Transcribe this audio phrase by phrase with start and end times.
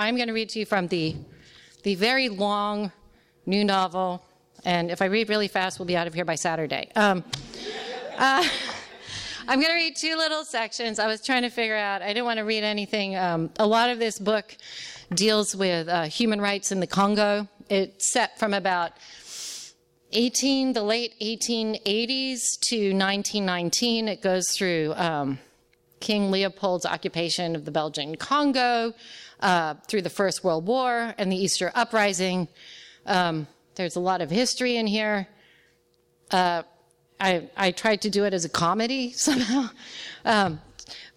[0.00, 1.16] I'm going to read to you from the,
[1.82, 2.92] the very long
[3.46, 4.24] new novel,
[4.64, 6.88] and if I read really fast, we'll be out of here by Saturday.
[6.94, 7.24] Um,
[8.16, 8.48] uh,
[9.48, 11.00] I'm going to read two little sections.
[11.00, 13.16] I was trying to figure out, I didn't want to read anything.
[13.16, 14.56] Um, a lot of this book
[15.12, 17.48] deals with uh, human rights in the Congo.
[17.68, 18.92] It's set from about
[20.12, 24.06] 18, the late 1880s to 1919.
[24.06, 25.40] It goes through um,
[26.00, 28.94] King Leopold's occupation of the Belgian Congo,
[29.40, 32.48] uh, through the First World War and the Easter Uprising.
[33.06, 35.28] Um, there's a lot of history in here.
[36.30, 36.62] Uh,
[37.20, 39.70] I, I, tried to do it as a comedy somehow.
[40.24, 40.60] Um,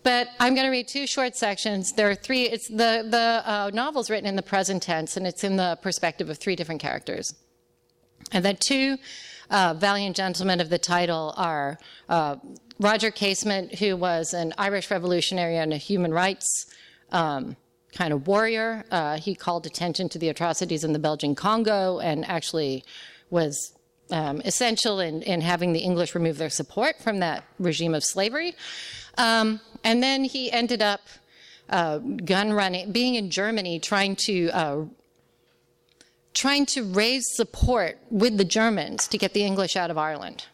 [0.04, 1.92] but I'm going to read two short sections.
[1.92, 2.44] There are three.
[2.44, 6.30] It's the the uh, novel's written in the present tense, and it's in the perspective
[6.30, 7.36] of three different characters.
[8.32, 8.98] And the two
[9.50, 11.78] uh, valiant gentlemen of the title are
[12.10, 12.38] uh,
[12.80, 16.66] Roger Casement, who was an Irish revolutionary and a human rights
[17.12, 17.56] um,
[17.94, 18.86] kind of warrior.
[18.92, 22.84] Uh, he called attention to the atrocities in the Belgian Congo and actually
[23.30, 23.74] was
[24.12, 28.56] um, essential in, in, having the English remove their support from that regime of slavery.
[29.18, 31.02] Um, and then he ended up
[31.70, 34.86] uh, gun running, being in Germany, trying to uh,
[36.34, 40.46] trying to raise support with the Germans to get the English out of Ireland.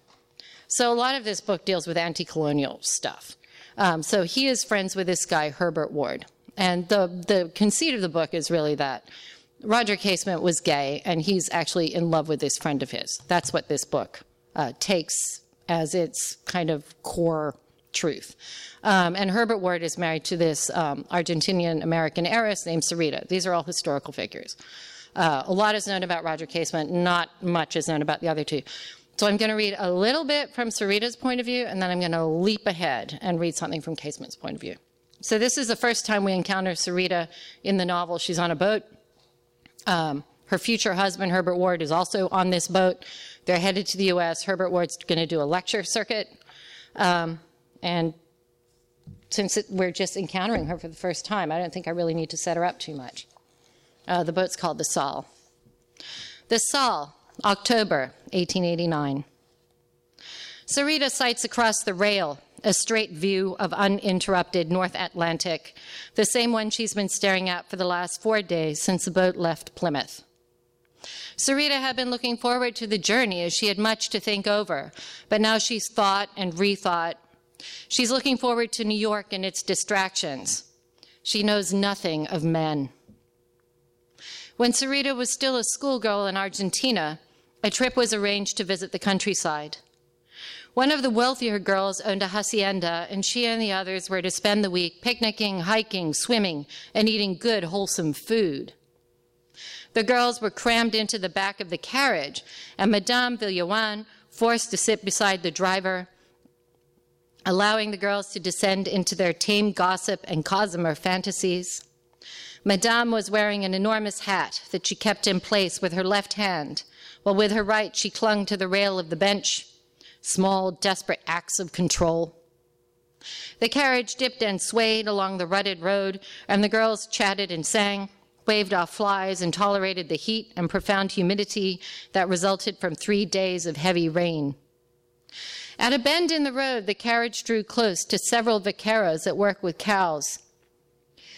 [0.68, 3.38] So a lot of this book deals with anti-colonial stuff.
[3.78, 6.26] Um, so he is friends with this guy Herbert Ward,
[6.58, 9.08] and the the conceit of the book is really that
[9.64, 13.20] Roger Casement was gay, and he's actually in love with this friend of his.
[13.28, 14.22] That's what this book
[14.56, 17.56] uh, takes as its kind of core
[17.94, 18.36] truth.
[18.84, 23.28] Um, and Herbert Ward is married to this um, Argentinian American heiress named Sarita.
[23.28, 24.56] These are all historical figures.
[25.16, 28.44] Uh, a lot is known about Roger Casement, not much is known about the other
[28.44, 28.62] two.
[29.18, 31.90] So I'm going to read a little bit from Sarita's point of view, and then
[31.90, 34.76] I'm going to leap ahead and read something from Casement's point of view.
[35.22, 37.28] So this is the first time we encounter Sarita
[37.64, 38.18] in the novel.
[38.18, 38.84] She's on a boat.
[39.86, 43.04] Um, her future husband, Herbert Ward, is also on this boat.
[43.46, 44.44] They're headed to the U.S.
[44.44, 46.30] Herbert Ward's going to do a lecture circuit.
[46.96, 47.40] Um,
[47.82, 48.14] and
[49.30, 52.14] since it, we're just encountering her for the first time, I don't think I really
[52.14, 53.28] need to set her up too much.
[54.08, 55.26] Uh, the boat's called the Saale.
[56.48, 57.12] The Saale,
[57.44, 59.26] October 1889.
[60.66, 65.76] Sarita sights across the rail a straight view of uninterrupted North Atlantic,
[66.16, 69.36] the same one she's been staring at for the last four days since the boat
[69.36, 70.24] left Plymouth.
[71.38, 74.92] Sarita had been looking forward to the journey as she had much to think over,
[75.30, 77.16] but now she's thought and rethought.
[77.88, 80.64] She's looking forward to New York and its distractions.
[81.24, 82.90] She knows nothing of men.
[84.58, 87.20] When Sarita was still a schoolgirl in Argentina,
[87.64, 89.78] a trip was arranged to visit the countryside.
[90.78, 94.30] One of the wealthier girls owned a hacienda, and she and the others were to
[94.30, 98.74] spend the week picnicking, hiking, swimming, and eating good, wholesome food.
[99.94, 102.44] The girls were crammed into the back of the carriage,
[102.78, 106.10] and Madame Villejuan, forced to sit beside the driver,
[107.44, 111.86] allowing the girls to descend into their tame gossip and gossamer fantasies.
[112.64, 116.84] Madame was wearing an enormous hat that she kept in place with her left hand,
[117.24, 119.66] while with her right she clung to the rail of the bench.
[120.22, 122.38] Small, desperate acts of control.
[123.60, 128.10] The carriage dipped and swayed along the rutted road, and the girls chatted and sang,
[128.46, 131.82] waved off flies, and tolerated the heat and profound humidity
[132.14, 134.56] that resulted from three days of heavy rain.
[135.80, 139.62] At a bend in the road, the carriage drew close to several vaqueros at work
[139.62, 140.40] with cows.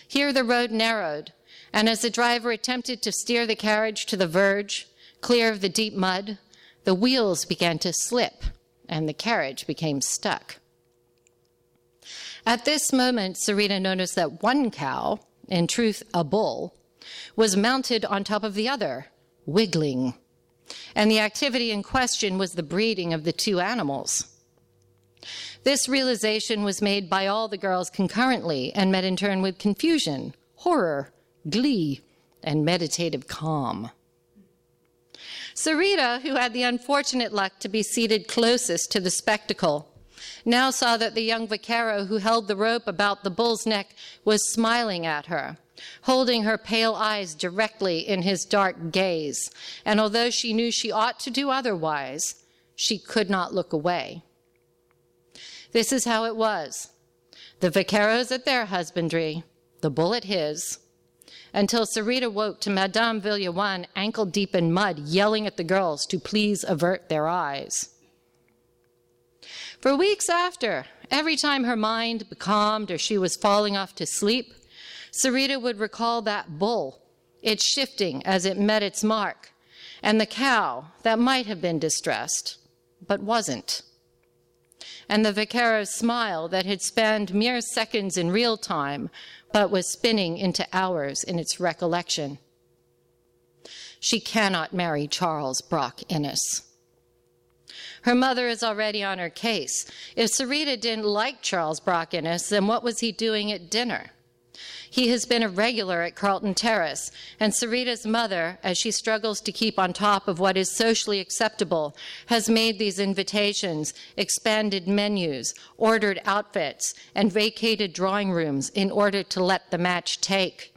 [0.08, 1.34] Here the road narrowed,
[1.74, 4.88] and as the driver attempted to steer the carriage to the verge,
[5.22, 6.38] clear of the deep mud,
[6.84, 8.44] the wheels began to slip
[8.90, 10.58] and the carriage became stuck.
[12.46, 16.76] At this moment, Serena noticed that one cow, in truth a bull,
[17.36, 19.08] was mounted on top of the other,
[19.46, 20.16] wiggling.
[20.96, 24.26] And the activity in question was the breeding of the two animals.
[25.64, 30.34] This realization was made by all the girls concurrently and met in turn with confusion,
[30.56, 31.12] horror,
[31.50, 32.02] glee,
[32.42, 33.92] and meditative calm.
[35.60, 39.90] Sarita, who had the unfortunate luck to be seated closest to the spectacle,
[40.46, 44.54] now saw that the young vaquero who held the rope about the bull's neck was
[44.54, 45.58] smiling at her,
[46.04, 49.52] holding her pale eyes directly in his dark gaze.
[49.84, 52.36] And although she knew she ought to do otherwise,
[52.74, 54.24] she could not look away.
[55.74, 56.92] This is how it was.
[57.60, 59.44] The vaqueros at their husbandry,
[59.82, 60.80] the bull at his,
[61.54, 66.20] until Sarita woke to Madame Villejuan ankle deep in mud, yelling at the girls to
[66.20, 67.90] please avert their eyes.
[69.82, 74.54] For weeks after, every time her mind becalmed or she was falling off to sleep,
[75.12, 77.02] Sarita would recall that bull,
[77.42, 79.54] its shifting as it met its mark,
[80.04, 82.58] and the cow that might have been distressed,
[83.06, 83.82] but wasn't.
[85.08, 89.10] And the Vaquero's smile that had spanned mere seconds in real time,
[89.52, 92.38] but was spinning into hours in its recollection.
[94.00, 96.64] She cannot marry Charles Brock Innes.
[98.04, 99.90] Her mother is already on her case.
[100.16, 104.12] If Sarita didn't like Charles Brock Innes, then what was he doing at dinner?
[104.90, 109.52] He has been a regular at Carlton Terrace, and Sarita's mother, as she struggles to
[109.52, 111.96] keep on top of what is socially acceptable,
[112.28, 119.44] has made these invitations, expanded menus, ordered outfits, and vacated drawing rooms in order to
[119.44, 120.74] let the match take.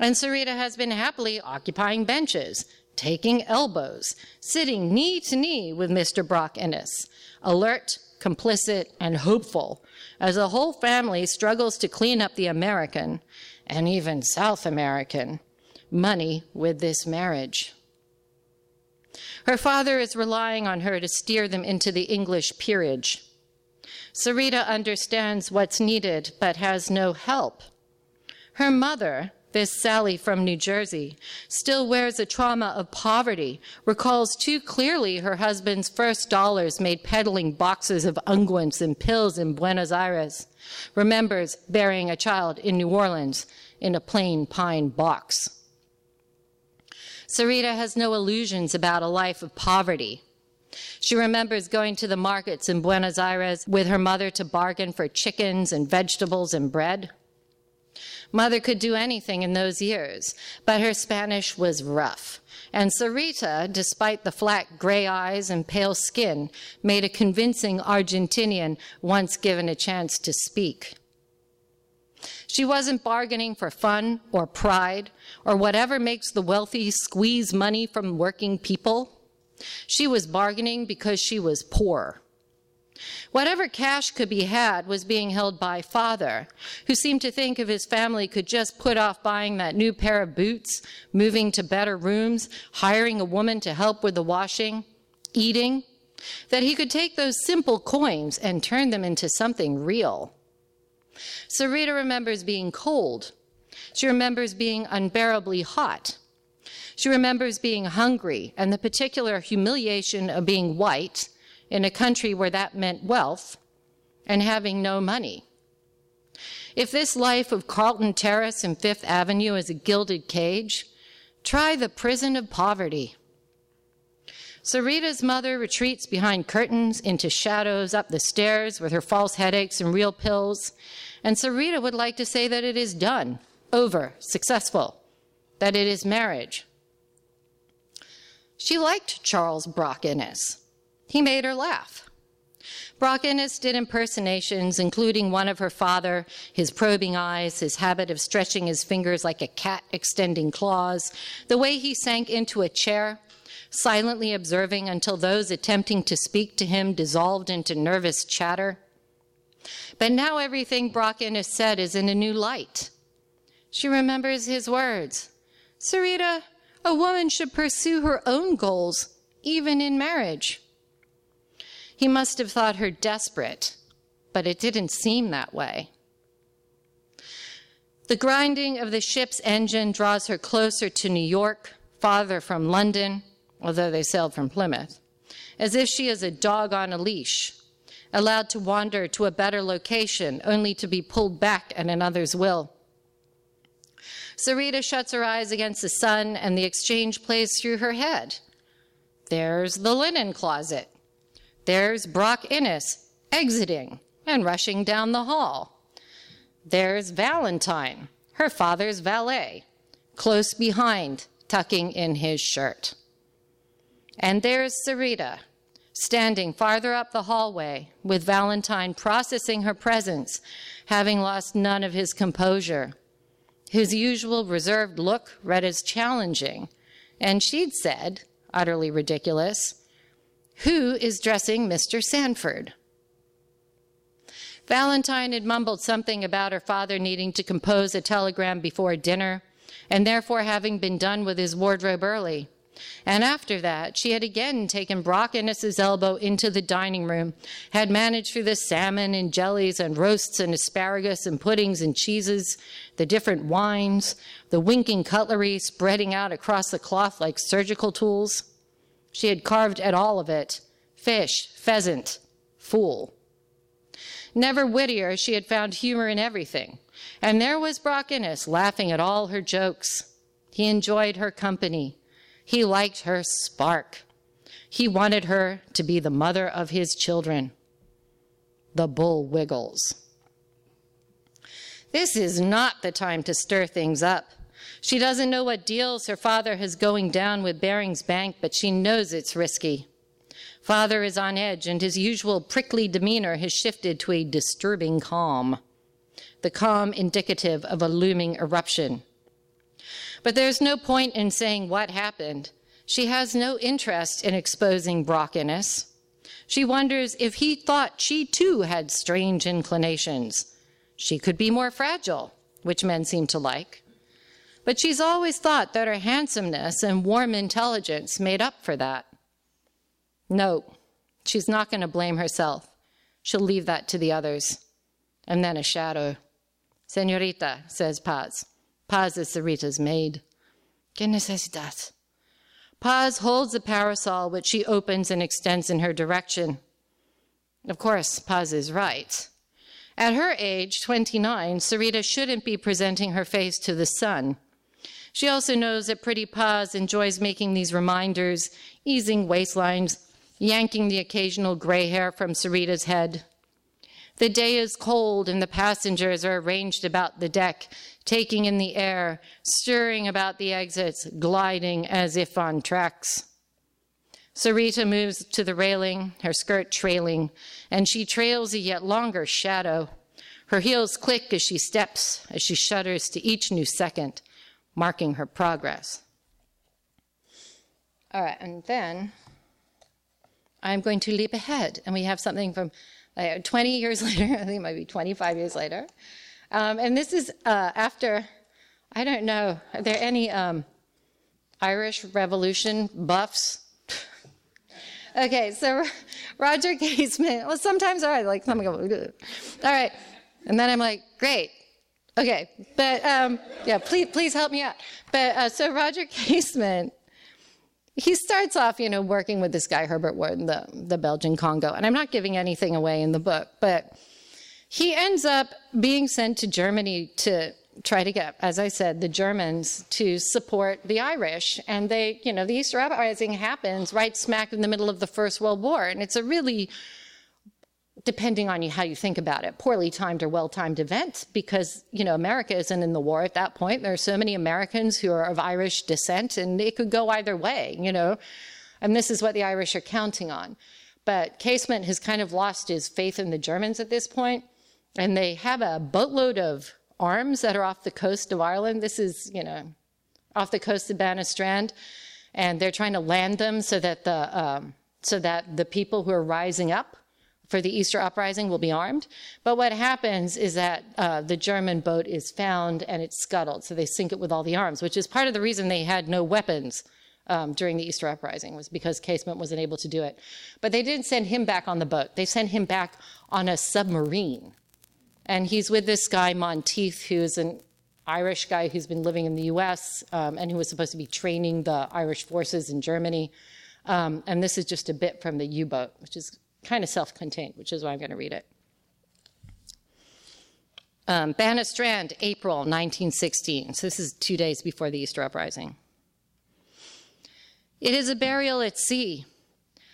[0.00, 2.64] And Sarita has been happily occupying benches,
[2.96, 6.26] taking elbows, sitting knee to knee with Mr.
[6.26, 7.08] Brock Innes,
[7.42, 9.84] alert, complicit, and hopeful
[10.20, 13.20] as the whole family struggles to clean up the American,
[13.66, 15.40] and even South American,
[15.90, 17.74] money with this marriage.
[19.44, 23.24] Her father is relying on her to steer them into the English peerage.
[24.14, 27.62] Sarita understands what's needed, but has no help.
[28.54, 31.16] Her mother, this Sally from New Jersey,
[31.48, 37.52] still wears a trauma of poverty, recalls too clearly her husband's first dollars made peddling
[37.52, 40.46] boxes of unguents and pills in Buenos Aires,
[40.94, 43.46] remembers burying a child in New Orleans
[43.80, 45.50] in a plain pine box.
[47.26, 50.22] Sarita has no illusions about a life of poverty.
[51.00, 55.08] She remembers going to the markets in Buenos Aires with her mother to bargain for
[55.08, 57.10] chickens and vegetables and bread.
[58.32, 60.34] Mother could do anything in those years,
[60.64, 62.40] but her Spanish was rough.
[62.72, 66.50] And Sarita, despite the flat gray eyes and pale skin,
[66.82, 70.94] made a convincing Argentinian once given a chance to speak.
[72.46, 75.10] She wasn't bargaining for fun or pride
[75.44, 79.20] or whatever makes the wealthy squeeze money from working people.
[79.86, 82.22] She was bargaining because she was poor.
[83.30, 86.48] Whatever cash could be had was being held by father,
[86.86, 90.22] who seemed to think if his family could just put off buying that new pair
[90.22, 90.82] of boots,
[91.12, 94.84] moving to better rooms, hiring a woman to help with the washing,
[95.32, 95.82] eating,
[96.50, 100.34] that he could take those simple coins and turn them into something real.
[101.48, 103.32] Sarita remembers being cold.
[103.94, 106.18] She remembers being unbearably hot.
[106.96, 111.28] She remembers being hungry and the particular humiliation of being white
[111.72, 113.56] in a country where that meant wealth
[114.26, 115.42] and having no money.
[116.76, 120.84] If this life of Carlton Terrace and Fifth Avenue is a gilded cage,
[121.42, 123.16] try the prison of poverty.
[124.62, 129.94] Sarita's mother retreats behind curtains into shadows up the stairs with her false headaches and
[129.94, 130.72] real pills.
[131.24, 133.38] And Sarita would like to say that it is done,
[133.72, 135.00] over, successful,
[135.58, 136.66] that it is marriage.
[138.58, 140.61] She liked Charles Brock Innes.
[141.12, 142.08] He made her laugh.
[142.98, 148.18] Brock Innes did impersonations, including one of her father, his probing eyes, his habit of
[148.18, 151.12] stretching his fingers like a cat extending claws,
[151.48, 153.18] the way he sank into a chair,
[153.68, 158.78] silently observing until those attempting to speak to him dissolved into nervous chatter.
[159.98, 162.88] But now everything Brock Innes said is in a new light.
[163.70, 165.28] She remembers his words
[165.78, 166.40] Sarita,
[166.86, 169.10] a woman should pursue her own goals,
[169.42, 170.61] even in marriage.
[172.02, 173.76] He must have thought her desperate,
[174.32, 175.90] but it didn't seem that way.
[178.08, 183.22] The grinding of the ship's engine draws her closer to New York, farther from London,
[183.60, 184.98] although they sailed from Plymouth,
[185.60, 187.52] as if she is a dog on a leash,
[188.12, 192.72] allowed to wander to a better location, only to be pulled back at another's will.
[194.36, 198.40] Sarita shuts her eyes against the sun, and the exchange plays through her head.
[199.30, 200.91] There's the linen closet.
[201.64, 205.80] There's Brock Innes exiting and rushing down the hall.
[206.64, 209.64] There's Valentine, her father's valet,
[210.16, 212.94] close behind, tucking in his shirt.
[214.18, 215.38] And there's Sarita,
[215.92, 220.40] standing farther up the hallway, with Valentine processing her presence,
[220.86, 222.92] having lost none of his composure.
[223.70, 226.68] His usual reserved look read as challenging,
[227.20, 229.81] and she'd said, utterly ridiculous,
[230.64, 232.02] who is dressing Mr.
[232.02, 232.74] Sanford?
[234.68, 239.42] Valentine had mumbled something about her father needing to compose a telegram before dinner,
[239.90, 242.48] and therefore having been done with his wardrobe early.
[243.04, 247.34] And after that, she had again taken Brock Innes's elbow into the dining room,
[247.70, 252.56] had managed through the salmon and jellies and roasts and asparagus and puddings and cheeses,
[252.96, 254.14] the different wines,
[254.50, 258.44] the winking cutlery spreading out across the cloth like surgical tools.
[259.12, 260.60] She had carved at all of it
[260.96, 262.18] fish, pheasant,
[262.58, 263.14] fool.
[264.34, 266.78] Never wittier, she had found humor in everything.
[267.20, 270.14] And there was Brock Innes laughing at all her jokes.
[270.50, 271.98] He enjoyed her company.
[272.44, 274.02] He liked her spark.
[274.68, 277.52] He wanted her to be the mother of his children.
[278.74, 279.94] The bull wiggles.
[281.92, 284.30] This is not the time to stir things up.
[284.80, 288.70] She doesn't know what deals her father has going down with Barings Bank, but she
[288.70, 289.88] knows it's risky.
[290.62, 295.58] Father is on edge, and his usual prickly demeanor has shifted to a disturbing calm,
[296.42, 299.02] the calm indicative of a looming eruption.
[300.22, 302.50] But there's no point in saying what happened.
[302.86, 305.86] She has no interest in exposing Brock Innes.
[306.46, 310.54] She wonders if he thought she too had strange inclinations.
[310.96, 313.81] She could be more fragile, which men seem to like.
[314.64, 319.06] But she's always thought that her handsomeness and warm intelligence made up for that.
[320.28, 320.64] No,
[321.24, 322.68] she's not going to blame herself.
[323.22, 324.58] She'll leave that to the others.
[325.26, 326.16] And then a shadow.
[326.86, 328.44] Senorita, says Paz.
[328.88, 330.22] Paz is Sarita's maid.
[330.96, 331.92] ¿Qué necesitas?
[332.80, 336.58] Paz holds the parasol, which she opens and extends in her direction.
[337.68, 339.28] Of course, Paz is right.
[339.96, 344.36] At her age, 29, Sarita shouldn't be presenting her face to the sun.
[345.12, 348.50] She also knows that Pretty Paz enjoys making these reminders,
[348.84, 349.98] easing waistlines,
[350.38, 353.24] yanking the occasional gray hair from Sarita's head.
[354.16, 357.68] The day is cold and the passengers are arranged about the deck,
[358.04, 363.24] taking in the air, stirring about the exits, gliding as if on tracks.
[364.34, 367.30] Sarita moves to the railing, her skirt trailing,
[367.70, 369.90] and she trails a yet longer shadow.
[370.46, 374.22] Her heels click as she steps, as she shudders to each new second,
[374.74, 376.02] marking her progress.
[378.12, 379.12] All right, and then
[380.62, 382.70] I'm going to leap ahead, and we have something from
[383.16, 385.86] uh, 20 years later, I think it might be 25 years later.
[386.50, 388.26] Um, and this is uh, after,
[388.92, 390.64] I don't know, are there any um,
[391.60, 393.60] Irish Revolution buffs?
[395.16, 395.84] okay, so
[396.38, 398.76] Roger Casement, well, sometimes I like something, all
[399.62, 399.92] right.
[400.44, 401.50] And then I'm like, great.
[402.18, 404.74] Okay, but um, yeah, please, please help me out.
[405.12, 406.92] But uh, so Roger Casement,
[407.96, 411.36] he starts off, you know, working with this guy Herbert Ward in the, the Belgian
[411.36, 413.96] Congo, and I'm not giving anything away in the book, but
[414.68, 417.52] he ends up being sent to Germany to
[417.84, 421.58] try to get, as I said, the Germans to support the Irish.
[421.66, 425.06] And they, you know, the Easter Uprising happens right smack in the middle of the
[425.06, 425.84] First World War.
[425.86, 426.68] And it's a really,
[428.04, 431.84] depending on you how you think about it, poorly timed or well timed event because,
[431.92, 433.82] you know, America isn't in the war at that point.
[433.82, 437.36] There are so many Americans who are of Irish descent and it could go either
[437.36, 438.18] way, you know.
[438.80, 440.56] And this is what the Irish are counting on.
[441.04, 444.44] But Casement has kind of lost his faith in the Germans at this point
[444.96, 448.82] and they have a boatload of arms that are off the coast of Ireland.
[448.82, 449.72] This is, you know,
[450.36, 451.72] off the coast of Banna Strand,
[452.34, 456.10] and they're trying to land them so that the um, so that the people who
[456.10, 456.96] are rising up
[457.52, 459.06] for the Easter uprising will be armed.
[459.44, 463.74] But what happens is that uh, the German boat is found and it's scuttled, so
[463.74, 466.08] they sink it with all the arms, which is part of the reason they had
[466.08, 466.82] no weapons.
[467.28, 470.18] Um, during the Easter uprising was because Casement wasn't able to do it.
[470.60, 472.16] But they didn't send him back on the boat.
[472.16, 472.96] They sent him back
[473.30, 474.54] on a submarine
[475.26, 477.60] and he's with this guy, Monteith, who's an
[478.06, 481.06] Irish guy who's been living in the US um, and who was supposed to be
[481.06, 483.30] training the Irish forces in Germany.
[483.86, 486.90] Um, and this is just a bit from the U boat, which is kind of
[486.90, 488.46] self contained, which is why I'm going to read it.
[491.08, 493.74] Um, Banna Strand, April 1916.
[493.74, 495.76] So this is two days before the Easter Uprising.
[497.80, 499.26] It is a burial at sea.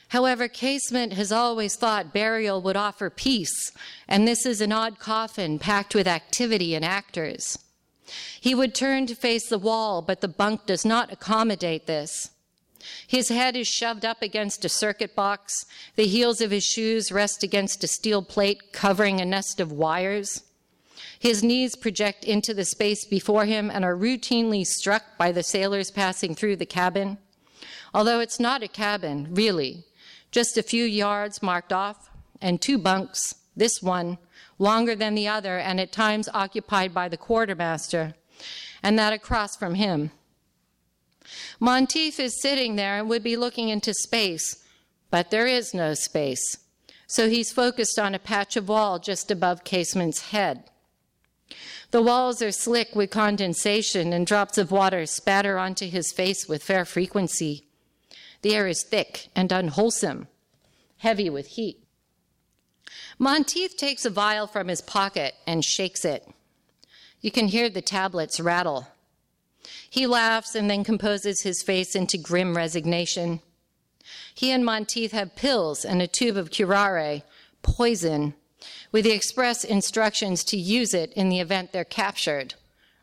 [0.08, 3.72] However, Casement has always thought burial would offer peace,
[4.06, 7.58] and this is an odd coffin packed with activity and actors.
[8.40, 12.30] He would turn to face the wall, but the bunk does not accommodate this.
[13.06, 15.66] His head is shoved up against a circuit box.
[15.96, 20.42] The heels of his shoes rest against a steel plate covering a nest of wires.
[21.18, 25.90] His knees project into the space before him and are routinely struck by the sailors
[25.90, 27.18] passing through the cabin.
[27.92, 29.84] Although it's not a cabin, really,
[30.30, 34.18] just a few yards marked off, and two bunks, this one
[34.58, 38.14] longer than the other and at times occupied by the quartermaster,
[38.82, 40.10] and that across from him.
[41.60, 44.64] Monteith is sitting there and would be looking into space,
[45.10, 46.58] but there is no space.
[47.06, 50.64] So he's focused on a patch of wall just above Casement's head.
[51.90, 56.62] The walls are slick with condensation, and drops of water spatter onto his face with
[56.62, 57.66] fair frequency.
[58.42, 60.28] The air is thick and unwholesome,
[60.98, 61.82] heavy with heat.
[63.18, 66.28] Monteith takes a vial from his pocket and shakes it.
[67.20, 68.88] You can hear the tablets rattle.
[69.90, 73.40] He laughs and then composes his face into grim resignation.
[74.34, 77.22] He and Monteith have pills and a tube of curare,
[77.62, 78.34] poison,
[78.92, 82.54] with the express instructions to use it in the event they're captured,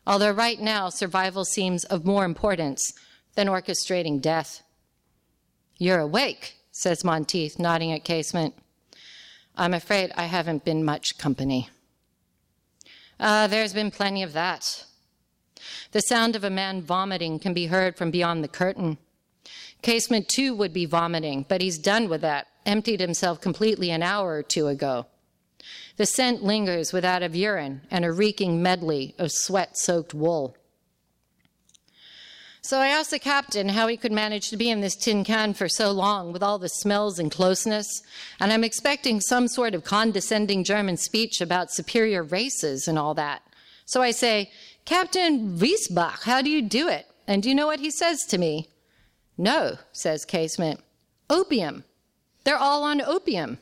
[0.06, 2.94] although right now survival seems of more importance
[3.34, 4.62] than orchestrating death.
[5.76, 8.54] You're awake, says Monteith, nodding at Casement.
[9.56, 11.68] I'm afraid I haven't been much company.
[13.18, 14.85] Uh, there's been plenty of that.
[15.92, 18.98] The sound of a man vomiting can be heard from beyond the curtain.
[19.82, 24.34] Casement, too, would be vomiting, but he's done with that, emptied himself completely an hour
[24.36, 25.06] or two ago.
[25.96, 30.56] The scent lingers with that of urine and a reeking medley of sweat soaked wool.
[32.60, 35.54] So I asked the captain how he could manage to be in this tin can
[35.54, 38.02] for so long with all the smells and closeness,
[38.40, 43.42] and I'm expecting some sort of condescending German speech about superior races and all that.
[43.86, 44.50] So I say,
[44.84, 47.06] Captain Weisbach, how do you do it?
[47.26, 48.68] And do you know what he says to me?
[49.38, 50.80] No, says Casement.
[51.30, 51.84] Opium.
[52.44, 53.58] They're all on opium.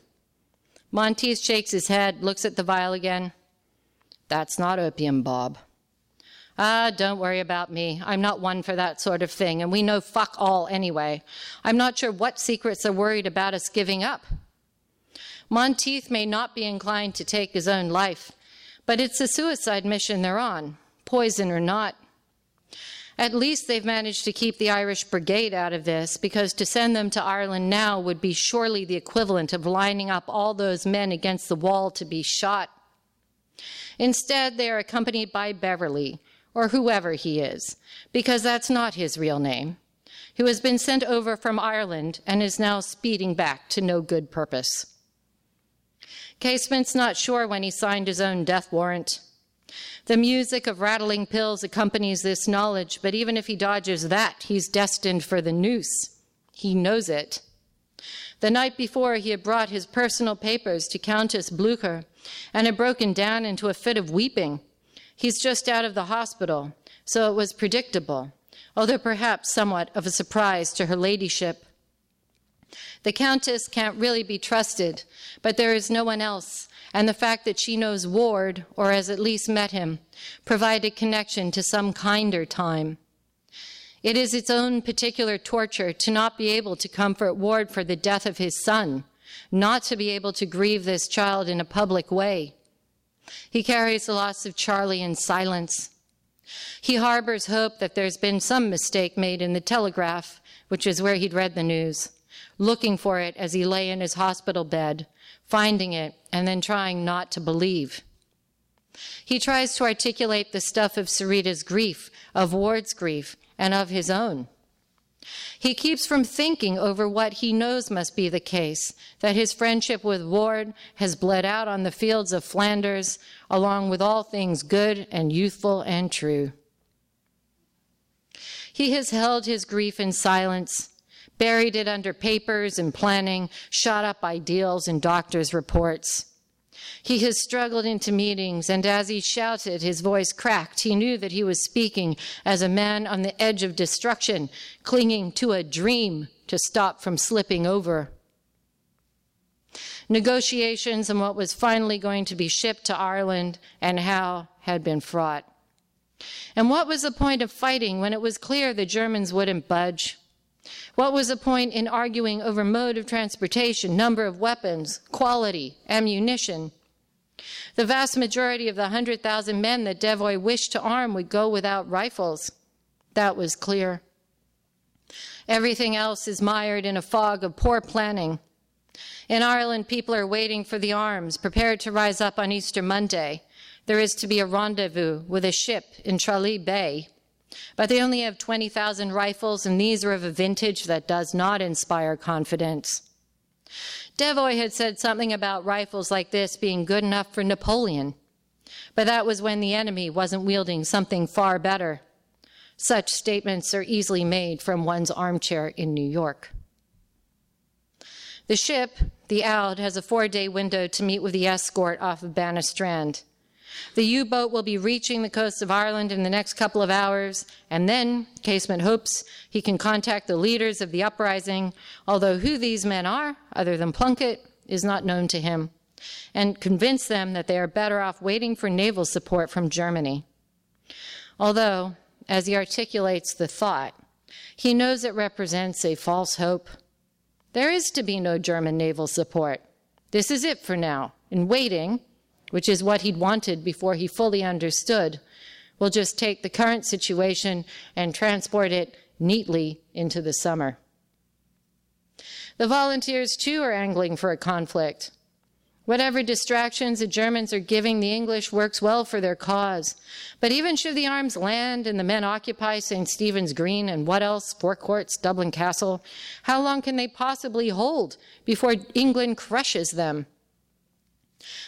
[0.91, 3.33] Monteith shakes his head, looks at the vial again.
[4.27, 5.57] That's not opium, Bob.
[6.57, 8.01] Ah, don't worry about me.
[8.05, 11.21] I'm not one for that sort of thing, and we know fuck all anyway.
[11.63, 14.23] I'm not sure what secrets are worried about us giving up.
[15.49, 18.31] Monteith may not be inclined to take his own life,
[18.85, 21.95] but it's a suicide mission they're on, poison or not.
[23.17, 26.95] At least they've managed to keep the Irish Brigade out of this, because to send
[26.95, 31.13] them to Ireland now would be surely the equivalent of lining up all those men
[31.13, 32.69] against the wall to be shot.
[33.97, 36.19] Instead, they are accompanied by Beverly,
[36.53, 37.77] or whoever he is,
[38.11, 39.77] because that's not his real name,
[40.35, 44.29] who has been sent over from Ireland and is now speeding back to no good
[44.29, 44.87] purpose.
[46.45, 49.19] Casement's not sure when he signed his own death warrant.
[50.05, 54.69] The music of rattling pills accompanies this knowledge, but even if he dodges that, he's
[54.69, 56.19] destined for the noose.
[56.53, 57.41] He knows it.
[58.41, 62.03] The night before, he had brought his personal papers to Countess Blucher
[62.53, 64.59] and had broken down into a fit of weeping.
[65.15, 68.33] He's just out of the hospital, so it was predictable,
[68.77, 71.65] although perhaps somewhat of a surprise to her ladyship.
[73.03, 75.03] The Countess can't really be trusted,
[75.41, 79.09] but there is no one else and the fact that she knows Ward, or has
[79.09, 79.99] at least met him,
[80.45, 82.97] provide a connection to some kinder time.
[84.01, 87.97] It is its own particular torture to not be able to comfort Ward for the
[87.97, 89.03] death of his son,
[89.51, 92.53] not to be able to grieve this child in a public way.
[93.49, 95.89] He carries the loss of Charlie in silence.
[96.79, 101.15] He harbors hope that there's been some mistake made in the telegraph, which is where
[101.15, 102.11] he'd read the news,
[102.57, 105.07] looking for it as he lay in his hospital bed,
[105.45, 108.01] finding it, and then trying not to believe.
[109.23, 114.09] He tries to articulate the stuff of Sarita's grief, of Ward's grief, and of his
[114.09, 114.47] own.
[115.57, 120.03] He keeps from thinking over what he knows must be the case that his friendship
[120.03, 123.17] with Ward has bled out on the fields of Flanders,
[123.49, 126.53] along with all things good and youthful and true.
[128.71, 130.89] He has held his grief in silence,
[131.37, 136.25] buried it under papers and planning, shot up ideals and doctors' reports.
[137.01, 140.81] He has struggled into meetings, and as he shouted, his voice cracked.
[140.81, 144.49] He knew that he was speaking as a man on the edge of destruction,
[144.83, 148.11] clinging to a dream to stop from slipping over.
[150.07, 154.99] Negotiations on what was finally going to be shipped to Ireland and how had been
[154.99, 155.45] fraught.
[156.55, 160.17] And what was the point of fighting when it was clear the Germans wouldn't budge?
[160.95, 166.71] What was the point in arguing over mode of transportation, number of weapons, quality, ammunition?
[167.75, 171.89] The vast majority of the 100,000 men that Devoy wished to arm would go without
[171.89, 172.51] rifles.
[173.13, 174.01] That was clear.
[175.47, 178.39] Everything else is mired in a fog of poor planning.
[179.27, 183.43] In Ireland, people are waiting for the arms, prepared to rise up on Easter Monday.
[183.85, 187.09] There is to be a rendezvous with a ship in Tralee Bay
[187.75, 191.61] but they only have 20,000 rifles, and these are of a vintage that does not
[191.61, 193.03] inspire confidence.
[194.17, 198.13] Devoy had said something about rifles like this being good enough for Napoleon,
[198.95, 202.01] but that was when the enemy wasn't wielding something far better.
[202.77, 206.51] Such statements are easily made from one's armchair in New York.
[208.47, 212.21] The ship, the Aud, has a four day window to meet with the escort off
[212.21, 213.23] of Banna Strand.
[213.95, 216.89] The U boat will be reaching the coast of Ireland in the next couple of
[216.89, 221.73] hours, and then Casement hopes he can contact the leaders of the uprising,
[222.07, 225.69] although who these men are, other than Plunkett, is not known to him,
[226.33, 230.25] and convince them that they are better off waiting for naval support from Germany.
[231.39, 231.95] Although,
[232.27, 233.93] as he articulates the thought,
[234.55, 236.69] he knows it represents a false hope
[237.55, 239.61] there is to be no German naval support.
[240.11, 241.13] This is it for now.
[241.31, 242.01] In waiting,
[242.55, 245.19] which is what he'd wanted before he fully understood,
[245.77, 247.65] we'll just take the current situation
[247.97, 250.77] and transport it neatly into the summer.
[252.57, 255.11] The volunteers, too, are angling for a conflict.
[255.83, 259.95] Whatever distractions the Germans are giving the English works well for their cause.
[260.39, 263.09] But even should the arms land and the men occupy St.
[263.09, 266.01] Stephen's Green and what else, Four Courts, Dublin Castle,
[266.43, 268.15] how long can they possibly hold
[268.45, 270.25] before England crushes them?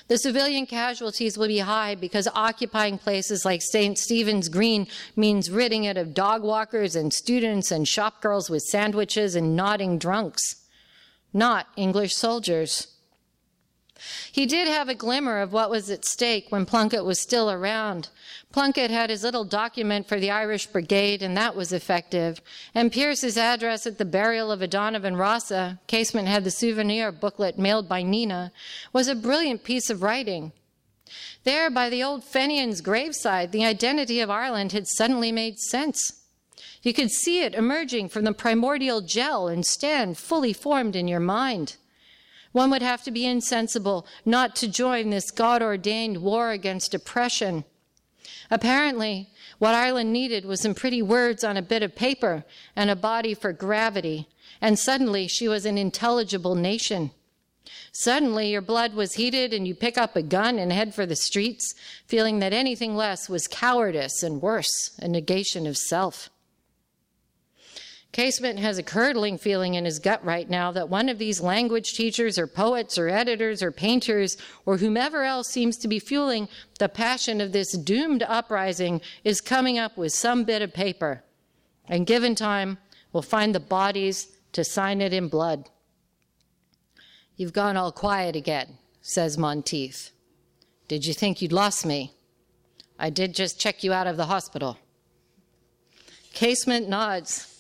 [0.08, 3.98] The civilian casualties will be high because occupying places like St.
[3.98, 9.36] Stephen's Green means ridding it of dog walkers and students and shop girls with sandwiches
[9.36, 10.56] and nodding drunks,
[11.34, 12.88] not English soldiers.
[14.32, 18.10] He did have a glimmer of what was at stake when Plunkett was still around.
[18.52, 22.42] Plunkett had his little document for the Irish Brigade, and that was effective.
[22.76, 27.90] And Pearse's address at the burial of O'Donovan Rossa, Casement had the souvenir booklet mailed
[27.90, 28.52] by Nina,
[28.94, 30.52] was a brilliant piece of writing.
[31.44, 36.24] There, by the old Fenian's graveside, the identity of Ireland had suddenly made sense.
[36.84, 41.20] You could see it emerging from the primordial gel and stand fully formed in your
[41.20, 41.78] mind.
[42.52, 47.66] One would have to be insensible not to join this God ordained war against oppression.
[48.50, 49.30] Apparently,
[49.60, 53.34] what Ireland needed was some pretty words on a bit of paper and a body
[53.34, 54.28] for gravity,
[54.62, 57.12] and suddenly she was an intelligible nation.
[57.92, 61.16] Suddenly, your blood was heated, and you pick up a gun and head for the
[61.16, 61.74] streets,
[62.06, 66.30] feeling that anything less was cowardice and worse, a negation of self.
[68.12, 71.94] Casement has a curdling feeling in his gut right now that one of these language
[71.94, 76.48] teachers or poets or editors or painters or whomever else seems to be fueling
[76.80, 81.24] the passion of this doomed uprising is coming up with some bit of paper.
[81.88, 82.80] And given time,
[83.14, 85.70] will find the bodies to sign it in blood.
[87.36, 90.12] You've gone all quiet again, says Monteith.
[90.88, 92.14] Did you think you'd lost me?
[93.00, 94.78] I did just check you out of the hospital.
[96.34, 97.57] Casement nods.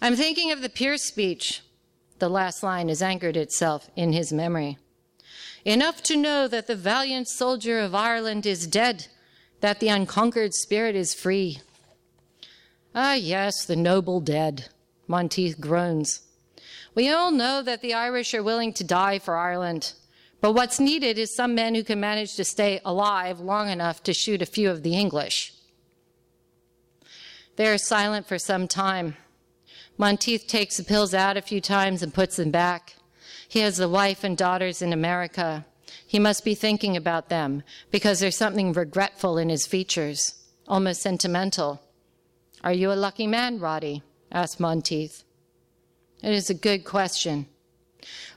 [0.00, 1.62] I'm thinking of the Pearse speech.
[2.18, 4.78] The last line has anchored itself in his memory.
[5.64, 9.08] Enough to know that the valiant soldier of Ireland is dead,
[9.60, 11.60] that the unconquered spirit is free.
[12.94, 14.68] Ah, yes, the noble dead,
[15.08, 16.20] Monteith groans.
[16.94, 19.94] We all know that the Irish are willing to die for Ireland,
[20.40, 24.12] but what's needed is some men who can manage to stay alive long enough to
[24.12, 25.54] shoot a few of the English.
[27.56, 29.16] They are silent for some time.
[29.96, 32.96] Monteith takes the pills out a few times and puts them back.
[33.48, 35.64] He has a wife and daughters in America.
[36.06, 40.34] He must be thinking about them because there's something regretful in his features,
[40.66, 41.80] almost sentimental.
[42.62, 44.02] Are you a lucky man, Roddy?
[44.32, 45.22] asked Monteith.
[46.22, 47.46] It is a good question.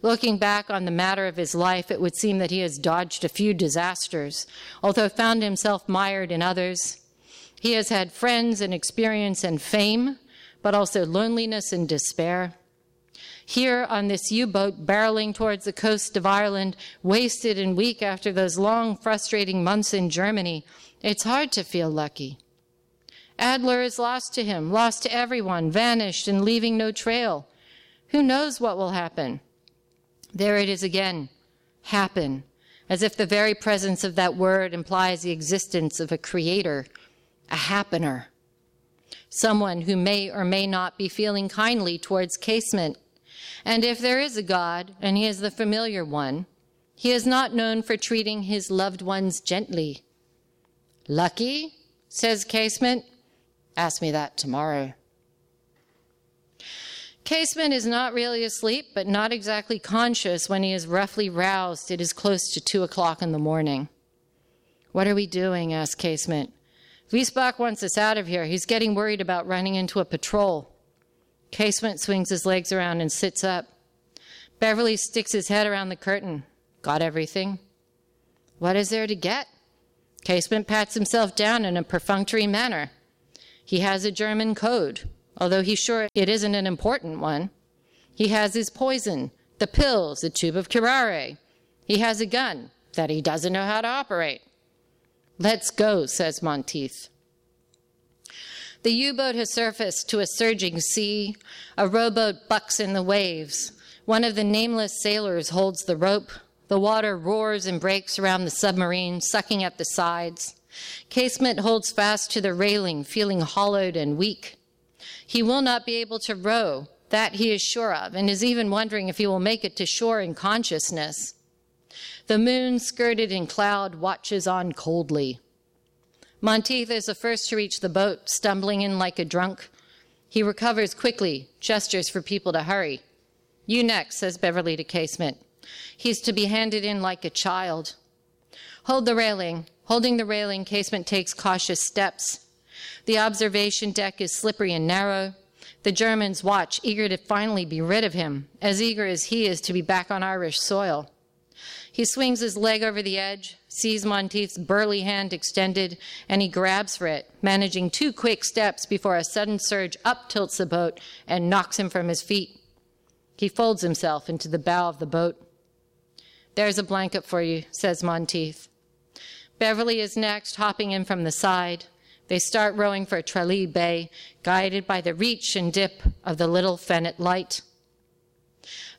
[0.02, 3.24] Looking back on the matter of his life, it would seem that he has dodged
[3.24, 4.46] a few disasters,
[4.84, 7.02] although found himself mired in others.
[7.60, 10.20] He has had friends and experience and fame,
[10.62, 12.54] but also loneliness and despair.
[13.46, 18.32] Here on this U boat barreling towards the coast of Ireland, wasted and weak after
[18.32, 20.65] those long, frustrating months in Germany,
[21.02, 22.38] it's hard to feel lucky.
[23.39, 27.48] Adler is lost to him, lost to everyone, vanished and leaving no trail.
[28.08, 29.39] Who knows what will happen?
[30.34, 31.30] There it is again
[31.84, 32.43] happen,
[32.89, 36.86] as if the very presence of that word implies the existence of a creator,
[37.50, 38.26] a happener
[39.30, 42.98] someone who may or may not be feeling kindly towards casement.
[43.65, 46.46] And if there is a God, and he is the familiar one,
[46.96, 50.04] he is not known for treating his loved ones gently.
[51.08, 51.74] Lucky,
[52.10, 53.06] says Casement.
[53.76, 54.93] Ask me that tomorrow.
[57.24, 61.91] Casement is not really asleep, but not exactly conscious when he is roughly roused.
[61.91, 63.89] It is close to two o'clock in the morning.
[64.93, 65.74] What are we doing?
[65.74, 66.54] asks Casement.
[67.12, 68.46] Weisbach wants us out of here.
[68.46, 70.74] He's getting worried about running into a patrol.
[71.52, 73.65] Casement swings his legs around and sits up.
[74.60, 76.43] Beverly sticks his head around the curtain.
[76.82, 77.60] Got everything?
[78.60, 79.48] What is there to get?
[80.24, 82.91] Casement pats himself down in a perfunctory manner.
[83.63, 87.50] He has a German code, although he's sure it isn't an important one.
[88.13, 91.38] He has his poison, the pills, the tube of curare.
[91.86, 94.41] He has a gun that he doesn't know how to operate.
[95.39, 97.10] Let's go, says Monteith.
[98.84, 101.36] The U boat has surfaced to a surging sea.
[101.78, 103.71] A rowboat bucks in the waves.
[104.06, 106.32] One of the nameless sailors holds the rope.
[106.69, 110.56] The water roars and breaks around the submarine, sucking at the sides.
[111.10, 114.58] Casement holds fast to the railing, feeling hollowed and weak.
[115.26, 118.69] He will not be able to row, that he is sure of, and is even
[118.69, 121.34] wondering if he will make it to shore in consciousness.
[122.28, 125.40] The moon, skirted in cloud, watches on coldly.
[126.42, 129.70] Monteith is the first to reach the boat, stumbling in like a drunk.
[130.28, 133.02] He recovers quickly, gestures for people to hurry.
[133.66, 135.38] You next, says Beverly to Casement.
[135.96, 137.96] He's to be handed in like a child.
[138.84, 139.66] Hold the railing.
[139.86, 142.46] Holding the railing, Casement takes cautious steps.
[143.06, 145.34] The observation deck is slippery and narrow.
[145.84, 149.62] The Germans watch, eager to finally be rid of him, as eager as he is
[149.62, 151.10] to be back on Irish soil.
[151.97, 155.97] He swings his leg over the edge, sees Monteith's burly hand extended,
[156.29, 160.57] and he grabs for it, managing two quick steps before a sudden surge up tilts
[160.57, 162.60] the boat and knocks him from his feet.
[163.36, 165.41] He folds himself into the bow of the boat.
[166.53, 168.67] There's a blanket for you, says Monteith.
[169.57, 171.86] Beverly is next, hopping in from the side.
[172.27, 174.12] They start rowing for Tralee Bay,
[174.43, 177.62] guided by the reach and dip of the little Fenit light.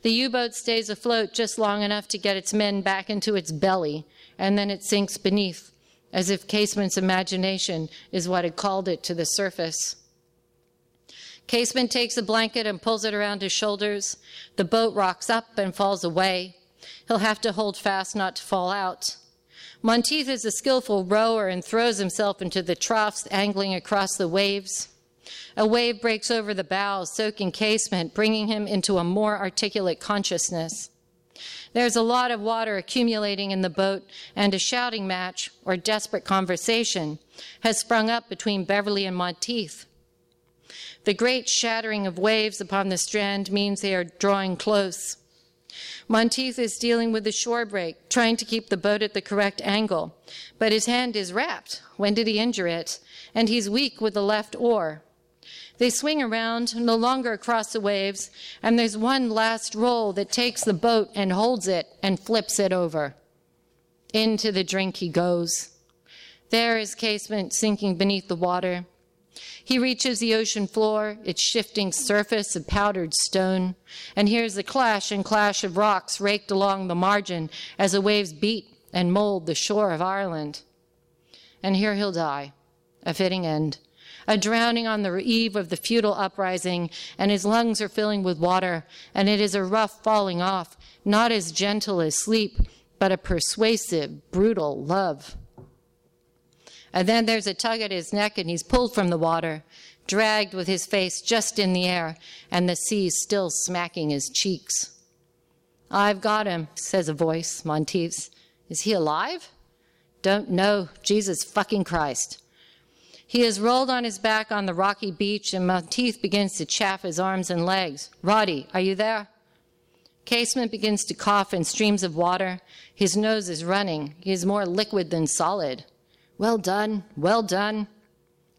[0.08, 3.52] The U boat stays afloat just long enough to get its men back into its
[3.52, 4.06] belly,
[4.38, 5.70] and then it sinks beneath,
[6.14, 9.96] as if Casement's imagination is what had called it to the surface.
[11.46, 14.16] Casement takes a blanket and pulls it around his shoulders.
[14.56, 16.56] The boat rocks up and falls away.
[17.06, 19.18] He'll have to hold fast not to fall out.
[19.82, 24.88] Monteith is a skillful rower and throws himself into the troughs, angling across the waves.
[25.56, 30.90] A wave breaks over the bow, soaking casement, bringing him into a more articulate consciousness.
[31.72, 36.24] There's a lot of water accumulating in the boat, and a shouting match, or desperate
[36.24, 37.18] conversation,
[37.60, 39.84] has sprung up between Beverly and Monteith.
[41.04, 45.16] The great shattering of waves upon the strand means they are drawing close.
[46.08, 49.60] Monteith is dealing with the shore break, trying to keep the boat at the correct
[49.62, 50.16] angle,
[50.58, 51.82] but his hand is wrapped.
[51.96, 52.98] When did he injure it?
[53.34, 55.02] And he's weak with the left oar.
[55.78, 58.30] They swing around, no longer across the waves,
[58.62, 62.72] and there's one last roll that takes the boat and holds it and flips it
[62.72, 63.14] over.
[64.12, 65.70] Into the drink he goes.
[66.50, 68.86] There is casement sinking beneath the water.
[69.62, 73.76] He reaches the ocean floor, its shifting surface of powdered stone,
[74.16, 78.32] and hears the clash and clash of rocks raked along the margin as the waves
[78.32, 80.62] beat and mold the shore of Ireland.
[81.62, 82.52] And here he'll die,
[83.04, 83.78] a fitting end
[84.26, 88.38] a drowning on the eve of the feudal uprising, and his lungs are filling with
[88.38, 92.58] water, and it is a rough falling off, not as gentle as sleep,
[92.98, 95.36] but a persuasive, brutal love.
[96.92, 99.62] And then there's a tug at his neck, and he's pulled from the water,
[100.06, 102.16] dragged with his face just in the air,
[102.50, 104.98] and the sea still smacking his cheeks.
[105.90, 108.30] I've got him, says a voice, Monteith's.
[108.68, 109.48] Is he alive?
[110.20, 110.88] Don't know.
[111.02, 112.42] Jesus fucking Christ.
[113.28, 117.02] He is rolled on his back on the rocky beach, and Monteith begins to chafe
[117.02, 118.08] his arms and legs.
[118.22, 119.28] Roddy, are you there?
[120.24, 122.60] Casement begins to cough in streams of water.
[122.94, 124.14] His nose is running.
[124.20, 125.84] He is more liquid than solid.
[126.38, 127.88] Well done, well done.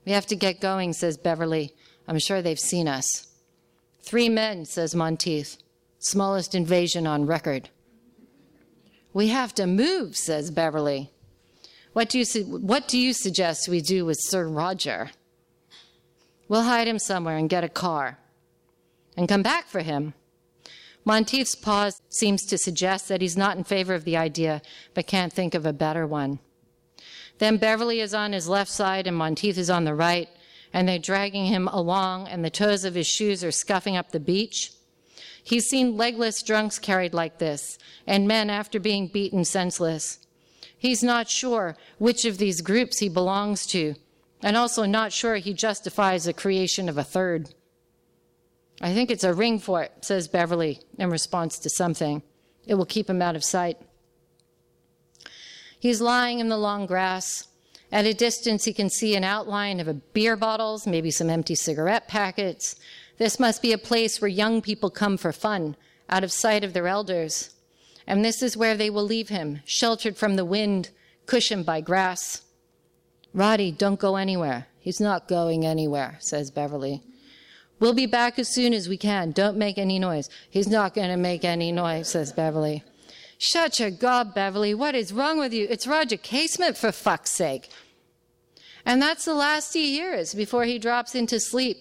[0.05, 1.73] We have to get going, says Beverly.
[2.07, 3.27] I'm sure they've seen us.
[4.03, 5.57] Three men, says Monteith.
[5.97, 7.69] Smallest invasion on record.
[9.13, 11.09] We have to move, says Beverly.
[11.99, 15.11] What do you, su- what do you suggest we do with Sir Roger?
[16.47, 18.19] We'll hide him somewhere and get a car
[19.17, 20.13] and come back for him.
[21.03, 24.61] Monteith's pause seems to suggest that he's not in favor of the idea,
[24.93, 26.39] but can't think of a better one.
[27.39, 30.29] Then Beverly is on his left side and Monteith is on the right,
[30.71, 34.21] and they're dragging him along, and the toes of his shoes are scuffing up the
[34.21, 34.71] beach.
[35.43, 40.19] He's seen legless drunks carried like this, and men after being beaten senseless.
[40.79, 43.95] He's not sure which of these groups he belongs to,
[44.41, 47.53] and also not sure he justifies the creation of a third.
[48.79, 52.23] I think it's a ring for it, says Beverly in response to something.
[52.65, 53.77] It will keep him out of sight.
[55.77, 57.47] He's lying in the long grass.
[57.91, 61.55] At a distance, he can see an outline of a beer bottles, maybe some empty
[61.55, 62.75] cigarette packets.
[63.17, 65.75] This must be a place where young people come for fun,
[66.09, 67.53] out of sight of their elders
[68.09, 70.89] and this is where they will leave him, sheltered from the wind,
[71.27, 72.41] cushioned by grass.
[73.35, 74.65] Roddy, don't go anywhere.
[74.79, 77.03] He's not going anywhere, says Beverly.
[77.79, 79.31] We'll be back as soon as we can.
[79.31, 80.27] Don't make any noise.
[80.49, 82.83] He's not going to make any noise, says Beverly.
[83.37, 84.73] Shut your gob, Beverly.
[84.73, 85.67] What is wrong with you?
[85.69, 87.69] It's Roger Casement, for fuck's sake.
[88.87, 91.77] And that's the last he hears before he drops into sleep.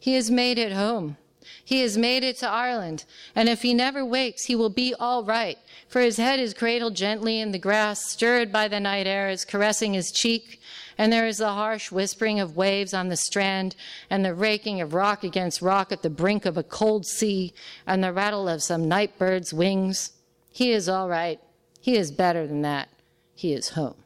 [0.00, 1.16] He has made it home.
[1.64, 5.24] He has made it to Ireland, and if he never wakes, he will be all
[5.24, 9.30] right, for his head is cradled gently in the grass, stirred by the night air,
[9.30, 10.60] is caressing his cheek,
[10.98, 13.74] and there is the harsh whispering of waves on the strand,
[14.10, 17.54] and the raking of rock against rock at the brink of a cold sea,
[17.86, 20.12] and the rattle of some night bird's wings.
[20.52, 21.40] He is all right.
[21.80, 22.88] He is better than that.
[23.34, 24.03] He is home.